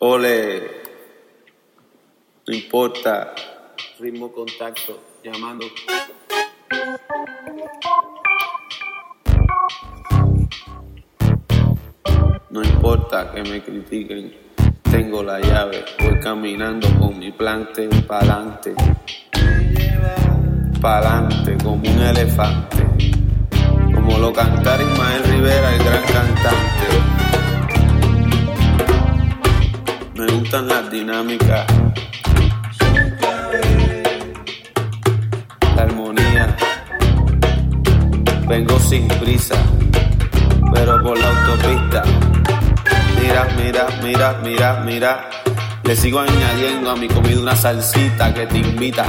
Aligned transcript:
Ole, 0.00 0.62
no 2.46 2.54
importa, 2.54 3.34
ritmo 3.98 4.30
contacto, 4.30 4.96
llamando. 5.24 5.66
No 12.48 12.62
importa 12.62 13.32
que 13.32 13.42
me 13.42 13.60
critiquen, 13.60 14.36
tengo 14.88 15.24
la 15.24 15.40
llave, 15.40 15.84
voy 15.98 16.20
caminando 16.20 16.86
con 17.00 17.18
mi 17.18 17.32
plante 17.32 17.88
pa'lante, 18.06 18.76
pa'lante 20.80 21.58
como 21.58 21.74
un 21.74 22.00
elefante, 22.00 22.86
como 23.92 24.16
lo 24.18 24.32
cantara 24.32 24.80
Ismael 24.80 25.24
Rivera, 25.24 25.74
el 25.74 25.87
gustan 30.50 30.66
las 30.66 30.90
dinámicas, 30.90 31.66
la 35.76 35.82
armonía. 35.82 36.56
Vengo 38.46 38.78
sin 38.78 39.06
prisa, 39.08 39.56
pero 40.72 41.02
por 41.02 41.18
la 41.18 41.28
autopista. 41.28 42.02
Mira, 43.20 43.46
mira, 43.58 43.86
mira, 44.02 44.40
mira, 44.42 44.80
mira. 44.86 45.30
Le 45.84 45.94
sigo 45.94 46.20
añadiendo 46.20 46.92
a 46.92 46.96
mi 46.96 47.08
comida 47.08 47.40
una 47.40 47.54
salsita 47.54 48.32
que 48.32 48.46
te 48.46 48.56
invita, 48.56 49.04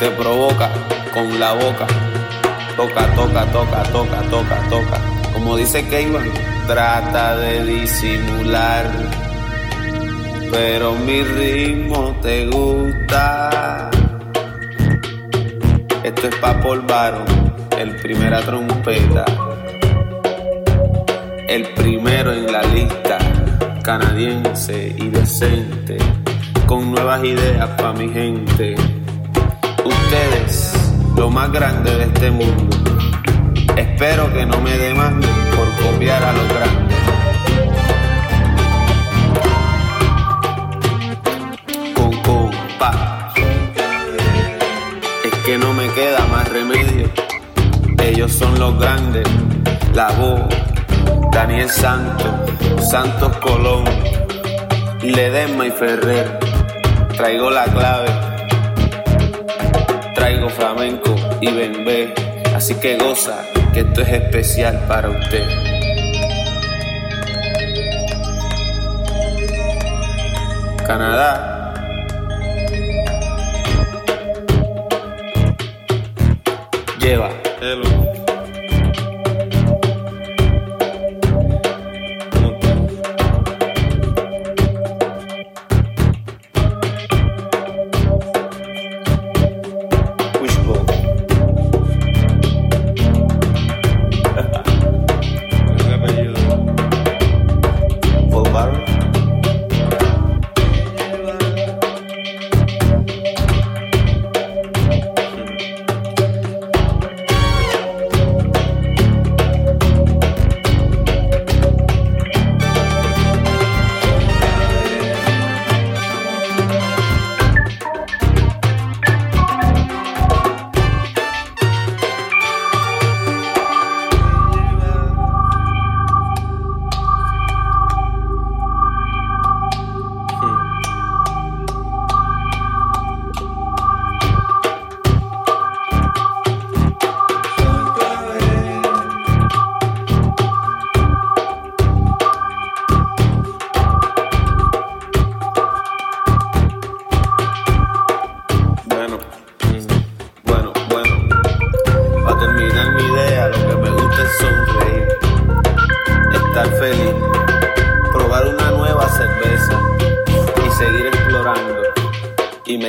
te 0.00 0.08
provoca 0.12 0.70
con 1.12 1.38
la 1.38 1.52
boca. 1.52 1.86
Toca, 2.74 3.06
toca, 3.14 3.44
toca, 3.52 3.82
toca, 3.92 4.22
toca, 4.30 4.56
toca. 4.70 5.00
Como 5.34 5.58
dice 5.58 5.86
Keyman, 5.86 6.32
trata 6.66 7.36
de 7.36 7.64
disimular 7.66 9.07
pero 10.50 10.94
mi 10.94 11.22
ritmo 11.22 12.16
te 12.22 12.46
gusta. 12.46 13.90
Esto 16.02 16.28
es 16.28 16.36
pa' 16.36 16.60
Paul 16.60 16.82
Baron, 16.82 17.26
el 17.78 17.96
primera 17.96 18.40
trompeta, 18.40 19.24
el 21.46 21.68
primero 21.74 22.32
en 22.32 22.50
la 22.50 22.62
lista, 22.62 23.18
canadiense 23.82 24.94
y 24.96 25.08
decente, 25.08 25.98
con 26.66 26.92
nuevas 26.92 27.22
ideas 27.24 27.68
pa' 27.80 27.92
mi 27.92 28.08
gente. 28.08 28.74
Ustedes, 29.84 30.72
lo 31.16 31.30
más 31.30 31.52
grande 31.52 31.94
de 31.94 32.04
este 32.04 32.30
mundo, 32.30 32.76
espero 33.76 34.32
que 34.32 34.46
no 34.46 34.60
me 34.60 34.76
demanden 34.78 35.30
por 35.56 35.68
copiar 35.86 36.22
a 36.24 36.32
que 45.48 45.56
no 45.56 45.72
me 45.72 45.88
queda 45.94 46.26
más 46.26 46.46
remedio. 46.50 47.08
Ellos 48.02 48.30
son 48.34 48.58
los 48.58 48.78
grandes. 48.78 49.26
La 49.94 50.10
voz, 50.10 50.42
Daniel 51.32 51.70
Santos, 51.70 52.28
Santos 52.90 53.34
Colón, 53.38 53.84
Ledesma 55.00 55.68
y 55.68 55.70
Ferrer. 55.70 56.38
Traigo 57.16 57.48
la 57.48 57.64
clave. 57.64 58.10
Traigo 60.14 60.50
flamenco 60.50 61.14
y 61.40 61.50
bembé. 61.50 62.12
Así 62.54 62.74
que 62.74 62.98
goza 62.98 63.42
que 63.72 63.80
esto 63.80 64.02
es 64.02 64.08
especial 64.08 64.84
para 64.86 65.08
usted. 65.08 65.48
Canadá. 70.86 71.57
lleva. 77.08 77.30
Hello. 77.62 77.97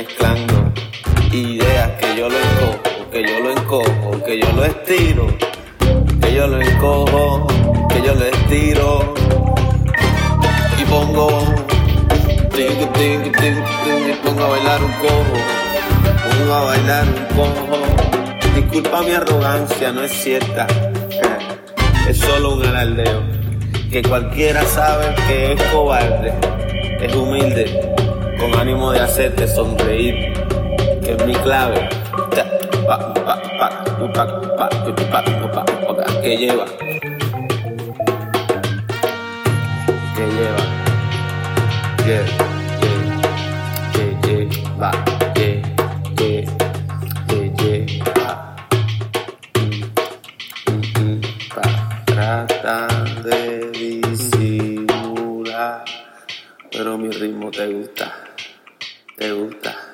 Mezclando 0.02 0.72
ideas 1.30 1.90
que 2.00 2.16
yo 2.16 2.26
lo 2.30 2.38
encojo, 2.38 3.10
que 3.12 3.22
yo 3.22 3.40
lo 3.40 3.50
encojo, 3.50 4.24
que 4.24 4.40
yo 4.40 4.52
lo 4.52 4.64
estiro, 4.64 5.26
que 6.22 6.34
yo 6.34 6.46
lo 6.46 6.58
encojo, 6.58 7.46
que 7.90 8.02
yo 8.06 8.14
lo 8.14 8.24
estiro 8.24 9.14
y 10.80 10.84
pongo 10.84 11.28
ting, 12.54 12.78
ting, 12.94 13.32
ting, 13.32 13.58
y 14.08 14.14
pongo 14.24 14.44
a 14.44 14.48
bailar 14.48 14.82
un 14.82 14.92
cojo, 14.92 15.36
pongo 16.30 16.54
a 16.54 16.64
bailar 16.64 17.04
un 17.06 17.36
cojo. 17.36 17.78
Disculpa 18.54 19.02
mi 19.02 19.10
arrogancia, 19.10 19.92
no 19.92 20.02
es 20.02 20.12
cierta, 20.12 20.66
es 22.08 22.16
solo 22.16 22.54
un 22.54 22.64
alardeo, 22.64 23.22
que 23.92 24.00
cualquiera 24.00 24.64
sabe 24.64 25.14
que 25.26 25.52
es 25.52 25.62
cobarde, 25.64 26.32
es 27.02 27.14
humilde, 27.14 27.94
con 28.40 28.58
ánimo 28.58 28.90
de 28.90 29.00
hacerte 29.00 29.46
sonreír, 29.46 30.32
que 31.04 31.12
es 31.12 31.26
mi 31.26 31.34
clave. 31.34 31.88
Que 36.22 36.36
lleva, 36.36 36.64
que 40.14 40.24
lleva, 40.36 40.64
que, 42.04 42.18
que, 42.80 42.92
que 43.92 44.04
lleva, 44.26 44.90
que, 45.34 45.62
que, 46.16 46.32
que 47.26 47.40
lleva. 47.58 48.56
Trata 52.06 52.86
de 53.24 53.70
pero 56.70 56.96
mi 56.96 57.10
ritmo 57.10 57.50
te 57.50 57.66
gusta. 57.66 58.29
é 59.20 59.34
tá 59.60 59.89